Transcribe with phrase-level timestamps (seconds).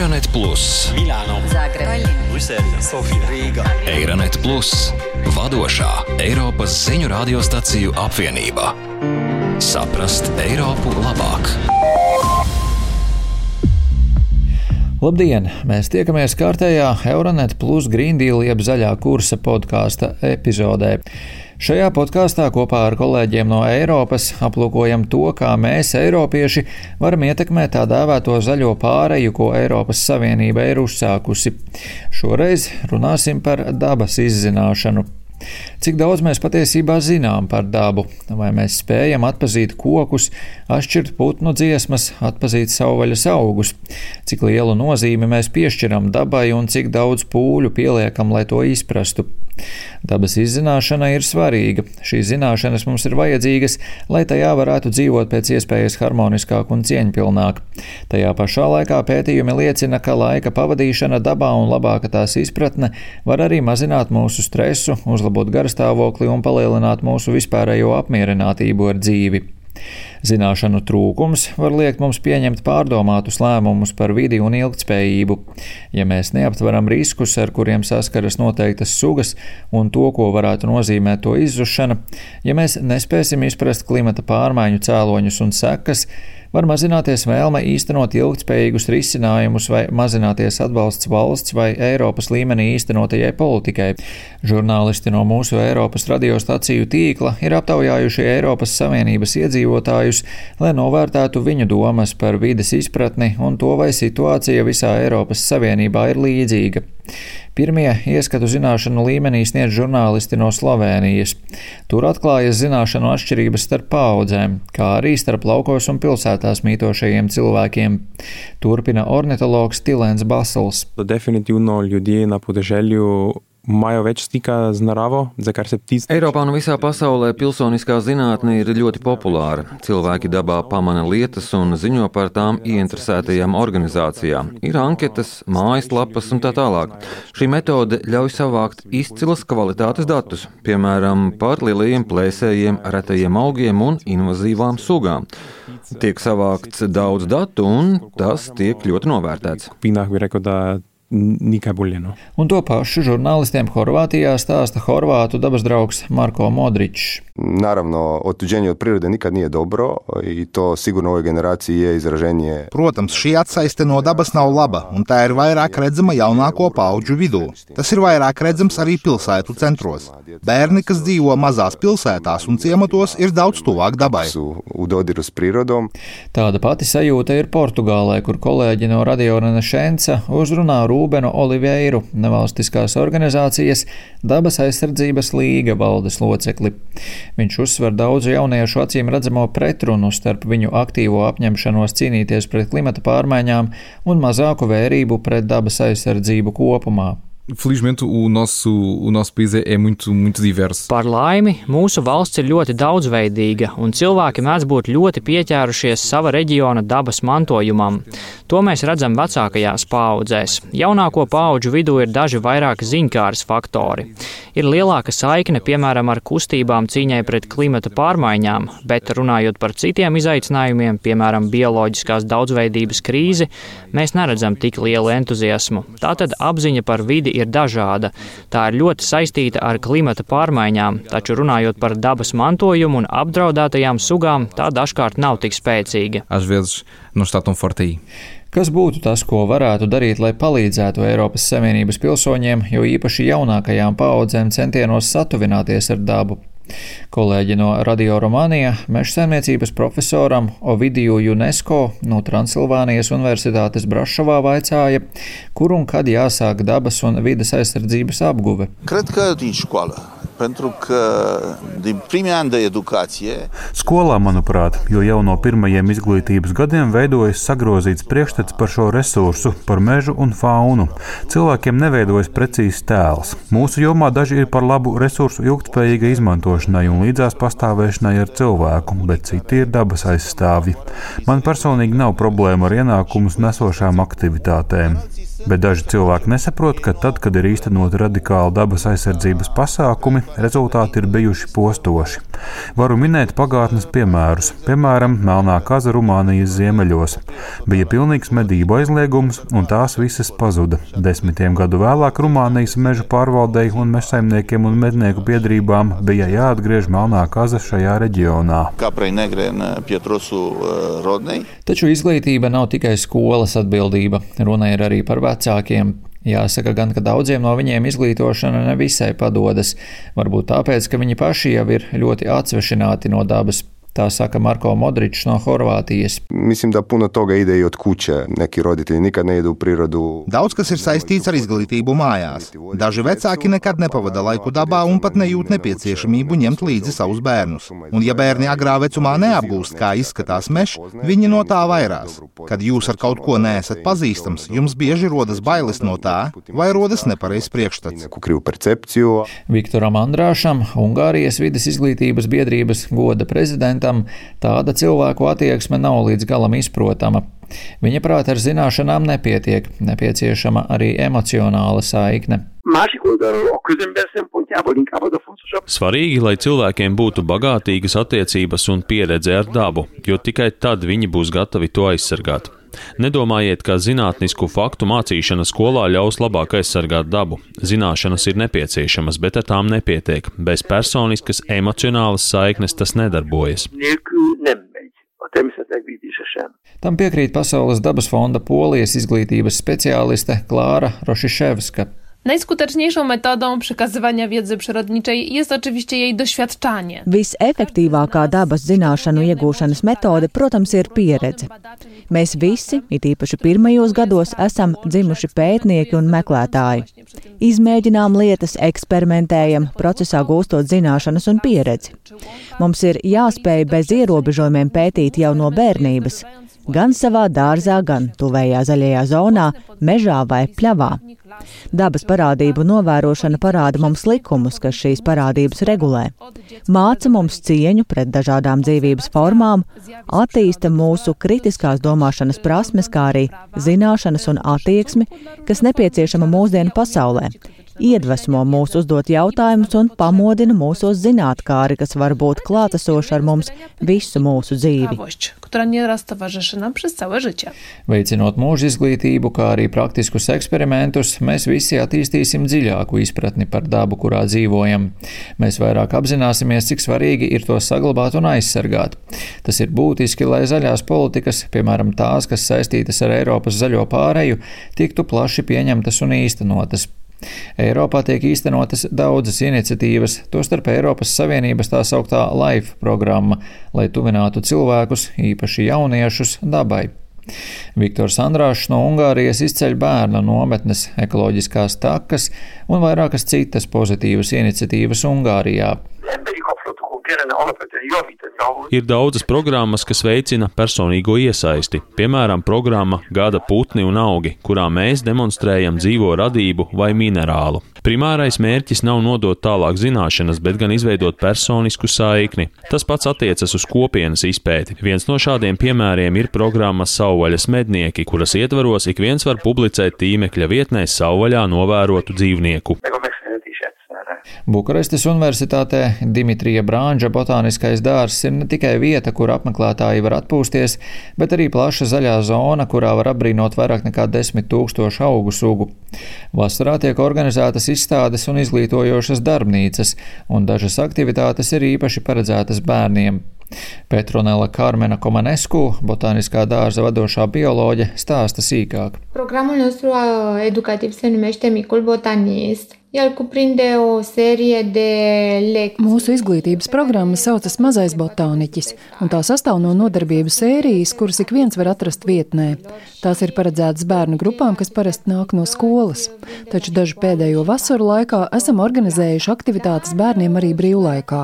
[0.00, 3.66] Eironet Plus, Milāno, Zagreb, Brisele, Sofija, Rīga.
[3.84, 4.70] Eironet Plus,
[5.36, 5.90] vadošā
[6.24, 8.70] Eiropas ziņu radiostaciju apvienība.
[9.60, 11.52] Saprast Eiropu labāk!
[15.04, 15.52] Labdien!
[15.68, 20.96] Mēs tiekamies kārtējā Euronet Plus Green Deal jeb zaļā kursa podkāsta epizodē.
[21.60, 26.64] Šajā podkāstā kopā ar kolēģiem no Eiropas aplūkojam to, kā mēs, Eiropieši,
[27.02, 31.52] varam ietekmēt tā dēvēto zaļo pāreju, ko Eiropas Savienība ir uzsākusi.
[32.16, 35.04] Šoreiz runāsim par dabas izzināšanu.
[35.80, 40.28] Cik daudz mēs patiesībā zinām par dabu, vai mēs spējam atpazīt kokus,
[40.68, 43.74] atšķirt putnu dziesmas, atpazīt savvaļas augus,
[44.28, 49.28] cik lielu nozīmi mēs piešķiram dabai un cik daudz pūļu pieliekam, lai to izprastu.
[50.06, 51.84] Dabas izzināšana ir svarīga.
[52.06, 53.76] Šīs zināšanas mums ir vajadzīgas,
[54.12, 57.60] lai tajā varētu dzīvot pēc iespējas harmoniskāk un cieņpilnāk.
[58.12, 62.92] Tajā pašā laikā pētījumi liecina, ka laika pavadīšana dabā un labāka tās izpratne
[63.28, 69.42] var arī mazināt mūsu stresu, uzlabot garstāvokli un palielināt mūsu vispārējo apmierinātību ar dzīvi.
[70.26, 75.36] Zināšanu trūkums var liekt mums pieņemt pārdomātus lēmumus par vidi un ilgtspējību.
[75.96, 79.32] Ja mēs neaptveram riskus, ar kuriem saskaras noteiktas sugas,
[79.72, 81.96] un to, ko varētu nozīmēt to izzušana,
[82.44, 86.04] ja mēs nespēsim izprast klimata pārmaiņu cēloņus un sekas,
[86.52, 93.90] var mazināties vēlme īstenot ilgtspējīgus risinājumus vai mazināties atbalsts valsts vai Eiropas līmenī īstenotajai politikai.
[94.46, 100.24] Žurnālisti no mūsu Eiropas radiostaciju tīkla ir aptaujājuši Eiropas Savienības iedzīvotājus,
[100.62, 106.24] lai novērtētu viņu domas par vides izpratni un to, vai situācija visā Eiropas Savienībā ir
[106.26, 106.84] līdzīga.
[107.58, 111.34] Pirmie ieskatu zināšanu līmenī sniedz žurnālisti no Slovenijas.
[111.90, 118.00] Tur atklājas zināšanu atšķirības starp paudzēm, kā arī starp laukos un pilsētās mītošajiem cilvēkiem.
[118.62, 120.86] Turpina ornitologs Tilēns Basels.
[123.66, 126.06] Definitivno ljudje na podeželju imajo več stika z naravo, za kar se ptic.
[126.10, 129.64] Eiropā un visā pasaulē pilsoniskā zinātne ir ļoti populāra.
[129.84, 134.56] Cilvēki dabā pamana lietas un ziņo par tām ieinteresētajām organizācijām.
[134.62, 136.96] Ir anketas, mājaslapas un tā tālāk.
[137.36, 144.80] Šī metode ļauj savākt izcilas kvalitātes datus, piemēram, par lielajiem plēsējiem, retajiem augiem un invazīvām
[144.80, 145.28] sugām.
[146.00, 149.74] Tiek savākts daudz datu, un tas tiek ļoti novērtēts.
[149.82, 150.10] Pinah
[151.10, 152.00] bolje.
[152.00, 152.14] No.
[152.36, 157.20] Un to pašu žurnālistiem Horvātijā stāsta horvātu dabas draugs Marko Modričs.
[157.42, 162.68] Naravno, otuđenje od prirode nikad nije dobro i to sigurno ovoj generāciji je izraženie.
[162.72, 167.46] Protams, šī atsaiste no dabas nav laba, un tā ir vairāk redzama jaunāko paudžu vidū.
[167.74, 170.10] Tas ir vairāk redzams arī pilsētu centros.
[170.44, 174.26] Bērni, kas dzīvo mazās pilsētās un ciematos, ir daudz tuvāk dabai.
[176.36, 183.86] Tāda pati sajūta ir Portugālē, kur kolēģi no Radio Renašenca uzrunā Rūbenu Oliveiru, nevalstiskās organizācijas
[184.26, 186.74] Dabas aizsardzības līga valdes locekli.
[187.40, 193.72] Viņš uzsver daudzu jauniešu acīm redzamo pretrunu starp viņu aktīvo apņemšanos cīnīties pret klimata pārmaiņām
[194.04, 197.14] un mazāku vērību pret dabas aizsardzību kopumā.
[197.56, 200.88] Felizmente o nosso, o nosso país é muito, muito diverso.
[200.88, 206.82] Par laimi, mūsu valsts ir ļoti daudzveidīga, un cilvēki mēdz būt ļoti pieķērušies sava reģiona
[206.82, 208.00] dabas mantojumam.
[208.50, 210.60] To mēs redzam vecākajās paudzēs.
[210.76, 214.08] Jaunāko paudžu vidū ir daži vairāk ziņkāras faktori.
[214.58, 220.98] Ir lielāka saikne, piemēram, ar kustībām cīņai pret klimata pārmaiņām, bet runājot par citiem izaicinājumiem,
[221.04, 223.46] piemēram, bioloģiskās daudzveidības krīzi,
[223.94, 225.84] mēs neredzam tik lielu entuziasmu.
[226.02, 228.10] Tātad apziņa par vidi ir dažāda.
[228.50, 234.50] Tā ir ļoti saistīta ar klimata pārmaiņām, taču runājot par dabas mantojumu un apdraudētajām sugām,
[234.50, 236.26] tā dažkārt nav tik spēcīga.
[236.28, 236.84] Às vezes
[237.14, 237.98] não está tão forte aí.
[238.50, 244.50] Kas būtu tas, ko varētu darīt, lai palīdzētu Eiropas Savienības pilsoņiem, jo īpaši jaunākajām paudzēm
[244.50, 246.40] centienos satuvināties ar dabu?
[247.10, 255.02] Kolēģi no Radio Romānija meža saimniecības profesoram Ovidiju UNESCO no Transilvānijas Universitātes Brašovā vaicāja,
[255.54, 258.70] kur un kad jāsāk dabas un vides aizsardzības apguve.
[258.84, 259.98] Cred că din școală.
[260.36, 260.96] Pentru că
[261.80, 263.34] din primii ani de educație
[263.76, 269.82] Skolā, manuprāt, jo jau no pirmajiem izglītības gadiem veidojas sagrozīts priekšstats par šo resursu, par
[269.84, 270.88] mežu un faunu.
[271.32, 273.34] Cilvēkiem neveidojas precīzs tēls.
[273.52, 276.14] Mūsu jomā daži ir par labu resursu ilgspējīgai
[276.60, 280.76] izmantošanai un līdzās pastāvēšanai ar cilvēku, bet citi ir dabas aizstāvji.
[281.26, 284.98] Man personīgi nav problēma ar ienākumus nesošām aktivitātēm.
[285.48, 291.08] Bet daži cilvēki nesaprot, ka tad, kad ir īstenot radikāli dabas aizsardzības pasākumi, rezultāti ir
[291.08, 292.29] bijuši postoši.
[292.78, 294.52] Varu minēt pagātnes piemērus.
[294.66, 297.16] Piemēram, Melnā kaza Rumānijas ziemeļos.
[297.70, 300.80] Bija pilnīgs medību aizliegums, un tās visas pazuda.
[300.96, 307.60] Desmitiem gadu vēlāk Rumānijas meža pārvaldei un mežsaimniekiem un mednieku biedrībām bija jāatgriež Melnā kaza
[307.62, 308.62] šajā reģionā.
[311.70, 314.22] Taču izglītība nav tikai skolas atbildība.
[314.38, 316.09] Runa ir arī par vecākiem.
[316.26, 319.72] Jāsaka gan, ka daudziem no viņiem izglītošana nevisai padodas,
[320.18, 323.62] varbūt tāpēc, ka viņi paši jau ir ļoti atsvešināti no dabas.
[323.92, 326.20] Tā saka Marko Modričs no Horvātijas.
[326.30, 328.24] Mislim, da puno toga ide i od kuće.
[328.38, 330.24] Neki roditelji nikad ne idu u prirodu.
[330.26, 332.52] Daudz kas ir saistīts ar izglītību mājās.
[332.78, 337.66] Daži vecāki nekad nepavada laiku dabā un pat nejūt nepieciešamību ņemt līdzi savus bērnus.
[337.90, 342.20] Un ja bērni agrā vecumā neapgūst, kā izskatās mežs, viņi no tā vairās.
[342.46, 347.06] Kad jūs ar kaut ko neesat pazīstams, jums bieži rodas bailes no tā, vai rodas
[347.10, 348.06] nepareizs priekšstats.
[349.50, 354.06] Viktoram Andrāšam, Ungārijas vidas izglītības biedrības goda prezidentam, pacientam,
[354.40, 357.22] tāda cilvēku attieksme nav līdz galam izprotama.
[357.82, 362.46] Viņa prāta ar zināšanām nepietiek, nepieciešama arī emocionāla saikne.
[365.66, 371.34] Svarīgi, lai cilvēkiem būtu bagātīgas attiecības un pieredze ar dabu, jo tikai tad viņi būs
[371.34, 372.59] gatavi to aizsargāt.
[372.98, 377.40] Nedomājiet, ka zinātnisku faktu mācīšana skolā ļaus labāk aizsargāt dabu.
[377.62, 380.28] Zināšanas ir nepieciešamas, bet ar tām nepietiek.
[380.38, 383.68] Bez personiskas, emocionālas saiknes tas nedarbojas.
[386.80, 391.86] Tam piekrīt Pasaules dabas fonda polijas izglītības speciāliste Klāra Rošiševska.
[392.24, 397.04] Najskuteczniejszą metodą przekazywania wiedzy przyrodniczej jest oczywiście jej doświadczanie.
[397.06, 401.46] Visefektīvākā dabas zināšanu iegūšanas metode, protams, ir pieredze.
[402.10, 407.04] Mēs visi, it īpaši pirmajos gados, esam dzimuši pētnieki un meklētāji.
[407.46, 411.94] Izmēģinām lietas, eksperimentējam, procesā gūstot zināšanas un pieredzi.
[412.58, 416.24] Mums ir jāspēj bez ierobežojumiem pētīt jau no bērnības,
[416.74, 419.50] gan savā dārzā, gan tuvējā zaļajā zonā,
[419.80, 420.92] mežā vai pļavā.
[421.72, 426.08] Dabas parādību novērošana parāda mums likumus, kas šīs parādības regulē,
[426.68, 429.64] māca mums cieņu pret dažādām dzīvības formām,
[430.22, 433.26] attīsta mūsu kritiskās domāšanas prasmes, kā arī
[433.56, 435.06] zināšanas un attieksmi,
[435.48, 437.30] kas nepieciešama mūsdienu pasaulē,
[437.80, 444.22] iedvesmo mūs uzdot jautājumus un pamodina mūsos zinātkāri, kas var būt klātesoši ar mums visu
[444.24, 445.39] mūsu dzīvi.
[447.90, 454.22] Veicinot mūža izglītību, kā arī praktiskus eksperimentus, mēs visi attīstīsim dziļāku izpratni par dabu, kurā
[454.28, 454.90] dzīvojam.
[455.42, 458.96] Mēs vairāk apzināsimies, cik svarīgi ir to saglabāt un aizsargāt.
[459.46, 464.40] Tas ir būtiski, lai zaļās politikas, piemēram tās, kas saistītas ar Eiropas zaļo pāreju,
[464.78, 466.88] tiktu plaši pieņemtas un īstenotas.
[467.60, 473.40] Eiropā tiek īstenotas daudzas iniciatīvas, tostarp Eiropas Savienības tā sauktā LIFE programma,
[473.76, 476.88] lai tuvinātu cilvēkus, īpaši jauniešus, dabai.
[477.78, 482.30] Viktors Andrāšs no Ungārijas izceļ bērnu nometnes, ekoloģiskās takas
[482.68, 485.76] un vairākas citas pozitīvas iniciatīvas Ungārijā.
[488.70, 495.04] Ir daudzas programmas, kas veicina personīgo iesaisti, piemēram, programma Gada putni un augi, kurā mēs
[495.06, 497.62] demonstrējam dzīvo radību vai minerālu.
[497.80, 502.50] Primārais mērķis nav nodot tālāk zināšanas, bet gan izveidot personisku saikni.
[502.68, 504.76] Tas pats attiecas uz kopienas izpēti.
[504.84, 510.50] Viens no šādiem piemēriem ir programma Sauvaļas mednieki, kuras ietvaros ik viens var publicēt tīmekļa
[510.52, 512.76] vietnē savvaļā novērotu dzīvnieku.
[514.50, 520.76] Bukarestes Universitātē Dimitrija Brāņģa botāniskais dārzs ir ne tikai vieta, kur apmeklētāji var atpūsties,
[521.20, 525.70] bet arī plaša zaļā zona, kurā var apbrīnot vairāk nekā desmit tūkstošu augu sugu.
[526.36, 529.96] Vasarā tiek organizētas izstādes un izglītojošas darbnīcas,
[530.28, 533.22] un dažas aktivitātes ir īpaši paredzētas bērniem.
[533.90, 539.00] Petronela Karmena Komanesku, botāniskā dārza vadošā bioloģe, stāsta sīkāk.
[539.16, 539.94] Programul nostru
[540.44, 542.79] educativ se numește Micul Botanist.
[545.78, 551.54] Mūsu izglītības programma saucas Mazais botāniķis, un tā sastāv no nodarbību sērijas, kuras ik viens
[551.54, 552.56] var atrast vietnē.
[552.98, 556.08] Tās ir paredzētas bērnu grupām, kas parasti nāk no skolas.
[556.50, 561.22] Taču dažu pēdējo vasaru laikā esam organizējuši aktivitātes bērniem arī brīvlaikā.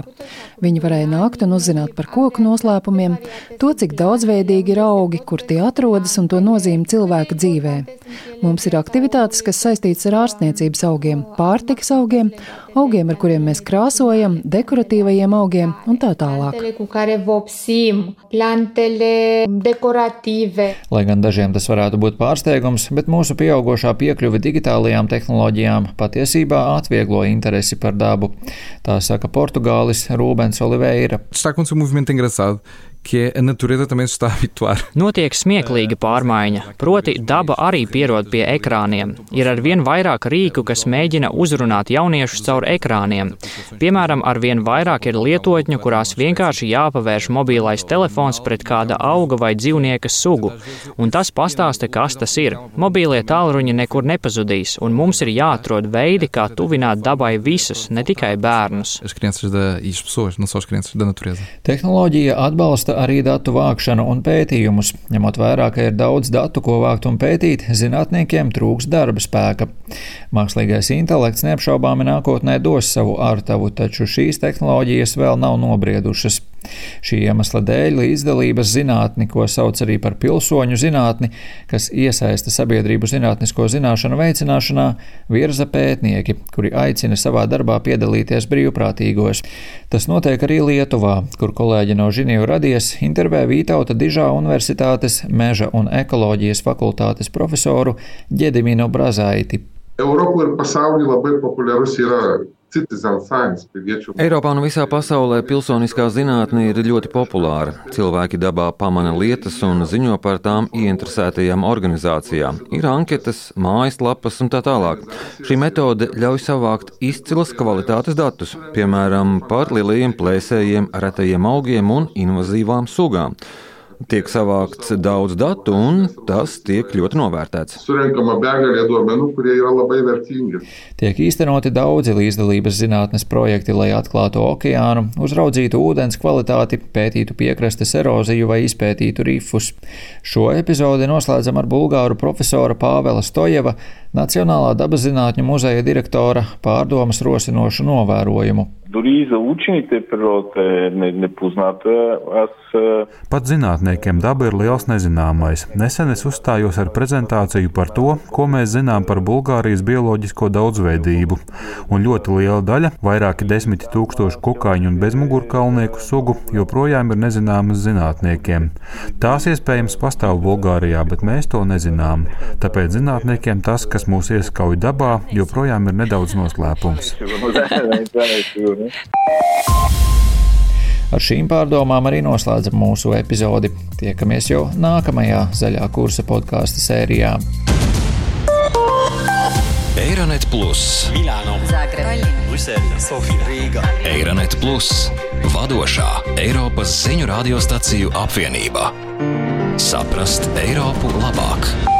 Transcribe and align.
Viņi 0.62 0.84
varēja 0.86 1.10
nākt 1.10 1.42
un 1.42 1.58
uzzināt 1.58 1.98
par 1.98 2.06
koku 2.14 2.46
noslēpumiem, 2.46 3.18
to, 3.58 3.74
cik 3.74 3.98
daudzveidīgi 3.98 4.76
ir 4.76 4.84
augi, 4.86 5.18
kur 5.18 5.42
tie 5.42 5.58
atrodas 5.66 6.14
un 6.22 6.30
to 6.30 6.38
nozīmi 6.40 6.86
cilvēka 6.94 7.36
dzīvē. 7.36 7.76
Mums 8.40 8.66
ir 8.68 8.78
aktivitātes, 8.78 9.42
kas 9.44 9.60
saistītas 9.66 10.06
ar 10.08 10.22
ārstniecības 10.22 10.84
augiem. 10.88 11.26
Pār 11.36 11.55
pārtikas 11.56 11.90
augiem, 11.94 12.30
augiem, 12.76 13.08
ar 13.12 13.16
kuriem 13.20 13.46
mēs 13.48 13.62
krāsojam, 13.64 14.40
dekoratīvajiem 14.44 15.34
augiem 15.36 15.72
un 15.88 15.96
tā 16.00 16.12
tālāk. 16.18 16.58
Lai 20.96 21.04
gan 21.08 21.24
dažiem 21.24 21.54
tas 21.56 21.68
varētu 21.72 22.00
būt 22.02 22.18
pārsteigums, 22.20 22.88
bet 22.98 23.08
mūsu 23.12 23.36
pieaugušā 23.40 23.94
piekļuve 24.02 24.42
digitālajām 24.44 25.08
tehnoloģijām 25.12 25.92
patiesībā 25.96 26.60
atvieglo 26.76 27.24
interesi 27.24 27.80
par 27.80 27.96
dabu. 27.96 28.34
Tā 28.84 28.98
saka 29.00 29.30
Portugālis 29.32 30.06
Rūbens 30.12 30.60
Oliveira. 30.64 31.20
Está 31.32 31.50
a 31.50 31.52
acontecer 31.52 31.74
um 31.74 31.80
movimento 31.80 32.12
engraçado 32.12 32.60
que 33.06 33.32
a 33.36 33.42
natureza 33.42 33.86
também 33.86 34.06
se 34.06 34.14
está 34.14 34.26
a 34.26 34.34
habituar. 34.34 34.82
Notiek 34.98 35.30
smieklīga 35.30 35.94
pārmaiņa, 36.02 36.72
proti 36.80 37.14
daba 37.22 37.54
arī 37.68 37.84
pierod 37.86 38.26
pie 38.32 38.42
ekrāniem. 38.50 39.14
Ir 39.30 39.46
ar 39.46 39.60
vien 39.62 39.84
vairāk 39.86 40.26
rīku, 40.32 40.64
kas 40.66 40.82
mēģina 40.90 41.30
uzrunāt 41.30 41.92
jauniešus 41.94 42.42
caur 42.48 42.66
ekrāniem. 42.66 43.30
Piemēram, 43.78 44.24
ar 44.26 44.40
vien 44.42 44.64
vairāk 44.66 45.06
ir 45.06 45.18
lietotņu, 45.22 45.78
kurās 45.84 46.16
vienkārši 46.18 46.72
jāpavērš 46.72 47.28
mobilais 47.36 47.86
telefons 47.86 48.42
pret 48.42 48.64
kāda 48.66 48.98
auga 48.98 49.38
vai 49.38 49.52
dzīvnieka 49.54 50.10
sugu, 50.10 50.50
un 50.98 51.14
tas 51.14 51.30
pastāsta, 51.30 51.86
kas 51.86 52.18
tas 52.18 52.34
ir. 52.42 52.58
Mobīlie 52.74 53.22
tālruņi 53.22 53.76
nekur 53.84 54.02
nepazudīs, 54.02 54.80
un 54.82 54.98
mums 54.98 55.22
ir 55.22 55.30
jāatrod 55.30 55.86
veidi, 55.94 56.26
kā 56.26 56.48
tuvināt 56.50 57.06
dabai 57.06 57.36
visus, 57.38 57.86
ne 57.90 58.02
tikai 58.02 58.34
bērnus. 58.34 58.98
As 59.06 59.14
crianças 59.14 59.54
da, 59.54 59.78
e 59.78 59.94
as 59.94 60.02
pessoas, 60.02 60.38
não 60.38 60.50
só 60.50 60.58
as 60.58 60.66
crianças 60.66 60.98
da 60.98 61.06
natureza. 61.06 61.46
Tehnoloģija 61.62 62.34
atbalsta 62.48 62.95
arī 62.98 63.20
datu 63.26 63.54
vākšanu 63.56 64.06
un 64.10 64.22
pētījumus. 64.26 64.92
Ņemot 65.14 65.38
vērā, 65.40 65.68
ka 65.74 65.88
ir 65.88 65.96
daudz 65.98 66.32
datu, 66.34 66.62
ko 66.64 66.80
vākt 66.82 67.08
un 67.08 67.20
pētīt, 67.22 67.66
zinātniekiem 67.68 68.50
trūks 68.56 68.88
darba 68.90 69.22
spēka. 69.22 69.68
Mākslīgais 70.34 70.90
intelekts 70.96 71.46
neapšaubāmi 71.46 72.08
nākotnē 72.08 72.58
dos 72.64 72.90
savu 72.92 73.18
ārtavu, 73.22 73.70
taču 73.70 74.08
šīs 74.10 74.42
tehnoloģijas 74.42 75.16
vēl 75.20 75.38
nav 75.40 75.60
nobriedušas. 75.62 76.40
Šī 77.06 77.22
iemesla 77.26 77.62
dēļ 77.66 78.00
līdzdalības 78.00 78.72
zinātni, 78.72 79.28
ko 79.30 79.46
sauc 79.50 79.80
arī 79.84 79.98
par 80.02 80.16
pilsoņu 80.22 80.78
zinātni, 80.80 81.30
kas 81.70 81.88
iesaista 81.92 82.52
sabiedrību 82.54 83.08
zinātnisko 83.10 83.68
zināšanu 83.72 84.18
veicināšanā, 84.20 84.86
virza 85.32 85.68
pētnieki, 85.70 86.38
kuri 86.54 86.72
aicina 86.76 87.18
savā 87.18 87.46
darbā 87.50 87.78
piedalīties 87.84 88.48
brīvprātīgos. 88.50 89.44
Tas 89.92 90.08
notiek 90.10 90.42
arī 90.42 90.60
Lietuvā, 90.66 91.20
kur 91.40 91.54
kolēģi 91.56 91.96
no 91.98 92.10
Žiniju 92.10 92.48
radies 92.48 92.94
intervē 93.06 93.44
Vītauta 93.50 93.94
Dižā 93.94 94.28
Universitātes 94.34 95.22
meža 95.28 95.70
un 95.72 95.90
ekoloģijas 95.92 96.64
fakultātes 96.66 97.32
profesoru 97.32 97.96
Ģediminu 98.32 98.90
Brazaiti. 98.92 99.62
Europā 100.02 100.44
ir 100.44 100.56
pasaulī 100.58 101.06
labai 101.08 101.38
populiarus 101.40 101.94
yra 102.02 102.20
Eiropā 104.22 104.52
un 104.54 104.62
visā 104.64 104.86
pasaulē 104.90 105.40
pilsoniskā 105.46 106.08
zinātne 106.12 106.66
ir 106.70 106.80
ļoti 106.86 107.10
populāra. 107.12 107.74
Cilvēki 107.94 108.40
dabā 108.42 108.68
pamana 108.78 109.14
lietas 109.16 109.58
un 109.66 109.84
ziņo 109.88 110.18
par 110.22 110.40
tām 110.44 110.68
ieinteresētajām 110.76 111.66
organizācijām. 111.66 112.60
Ir 112.76 112.88
anketas, 112.90 113.50
mājaslapas 113.56 114.40
un 114.44 114.52
tā 114.52 114.62
tālāk. 114.66 115.04
Šī 115.46 115.58
metode 115.60 116.10
ļauj 116.16 116.42
savākt 116.48 116.92
izcilas 117.04 117.54
kvalitātes 117.56 118.18
datus, 118.18 118.56
piemēram, 118.76 119.40
par 119.48 119.72
lielajiem 119.74 120.16
plēsējiem, 120.18 120.90
retajiem 121.06 121.48
augiem 121.48 121.94
un 122.00 122.10
invazīvām 122.26 122.90
sugām 122.90 123.36
tiek 124.10 124.28
savākts 124.30 124.92
daudz 125.00 125.36
datu, 125.38 125.74
un 125.74 126.04
tas 126.28 126.58
tiek 126.66 126.90
ļoti 126.96 127.18
novērtēts. 127.18 127.78
Surenkama 127.84 128.36
begalė 128.42 128.84
duomenų, 128.90 129.28
kurie 129.36 129.56
yra 129.56 129.72
labai 129.74 130.02
vertingi. 130.06 130.60
Tiek 131.00 131.20
īstenoti 131.26 131.72
daudzi 131.74 132.14
līdzdalības 132.16 132.78
zinātnes 132.82 133.26
projekti, 133.28 133.74
lai 133.76 133.90
atklātu 133.96 134.42
okeānu, 134.44 135.08
uzraudzītu 135.22 135.80
ūdens 135.80 136.20
kvalitāti, 136.20 136.78
pētītu 136.80 137.36
piekrastes 137.38 137.94
eroziju 137.98 138.50
vai 138.52 138.62
izpētītu 138.66 139.26
rifus. 139.26 139.72
Šo 140.26 140.50
epizodi 140.54 141.08
noslēdzam 141.10 141.60
ar 141.60 141.70
bulgāru 141.70 142.18
profesora 142.20 142.76
Pāvela 142.78 143.24
Stojeva, 143.24 143.76
Nacionālā 144.16 144.70
dabas 144.78 145.02
zinātņu 145.04 145.44
muzeja 145.44 145.82
direktora 145.84 146.46
pārdomas 146.64 147.20
rosinošu 147.26 147.84
novērojumu 147.84 148.64
Дори 148.89 149.27
за 149.31 149.37
учените 149.37 150.07
природата 150.09 150.61
е 150.61 150.89
непозната. 151.11 151.89
Аз 152.35 152.49
Pat 153.31 153.47
zinātniekiem 153.47 154.19
daba 154.23 154.47
ir 154.47 154.55
liels 154.55 154.87
nezināmais. 154.87 155.65
Nesen 155.75 156.11
es 156.13 156.23
uzstājos 156.27 156.77
ar 156.79 156.91
prezentāciju 156.95 157.71
par 157.75 157.91
to, 157.95 158.15
ko 158.31 158.47
mēs 158.47 158.71
zinām 158.75 159.05
par 159.07 159.19
Bulgārijas 159.23 159.83
bioloģisko 159.87 160.49
daudzveidību. 160.55 161.37
Un 161.91 162.05
ļoti 162.05 162.37
liela 162.37 162.61
daļa, 162.63 162.93
vairāki 163.03 163.47
desmiti 163.47 163.89
tūkstoši 163.91 164.39
kukaiņu 164.45 164.91
un 164.91 164.99
bezmugurkaulnieku 165.03 165.99
sugu, 166.03 166.37
joprojām 166.55 167.11
ir 167.11 167.21
nezināmas 167.25 167.83
zinātniekiem. 167.85 168.71
Tās 169.23 169.47
iespējams 169.51 169.99
pastāv 169.99 170.39
Bulgārijā, 170.45 171.03
bet 171.07 171.25
mēs 171.27 171.51
to 171.51 171.63
nezinām. 171.67 172.27
Tāpēc 172.63 172.95
zinātniekiem 172.97 173.63
tas, 173.67 173.87
kas 173.87 174.07
mūs 174.07 174.31
ieskauj 174.31 174.79
dabā, 174.79 175.19
joprojām 175.35 175.91
ir 175.91 175.99
nedaudz 176.03 176.37
noslēpums. 176.39 177.15
Ar 181.14 181.22
šīm 181.22 181.46
pārdomām 181.50 182.08
arī 182.10 182.22
noslēdzam 182.26 182.76
mūsu 182.76 183.14
epizodi. 183.16 183.70
Tiekamies 183.96 184.50
jau 184.50 184.66
nākamajā 184.76 185.46
zaļā 185.56 185.86
kursa 185.94 186.26
podkāstu 186.26 186.82
sērijā. 186.82 187.36
Eironet 189.96 190.44
Plus, 190.52 191.08
Milāno, 191.14 191.56
Zagreba, 191.70 192.28
Brisele, 192.50 193.00
Sofija, 193.00 193.48
Rīga. 193.48 193.82
Eironet 194.06 194.58
Plus, 194.60 195.08
vadošā 195.54 196.36
Eiropas 196.42 196.92
ziņu 197.06 197.30
radiostaciju 197.32 198.12
apvienība. 198.26 198.92
Saprast 199.80 200.50
Eiropu 200.62 201.12
labāk! 201.20 201.95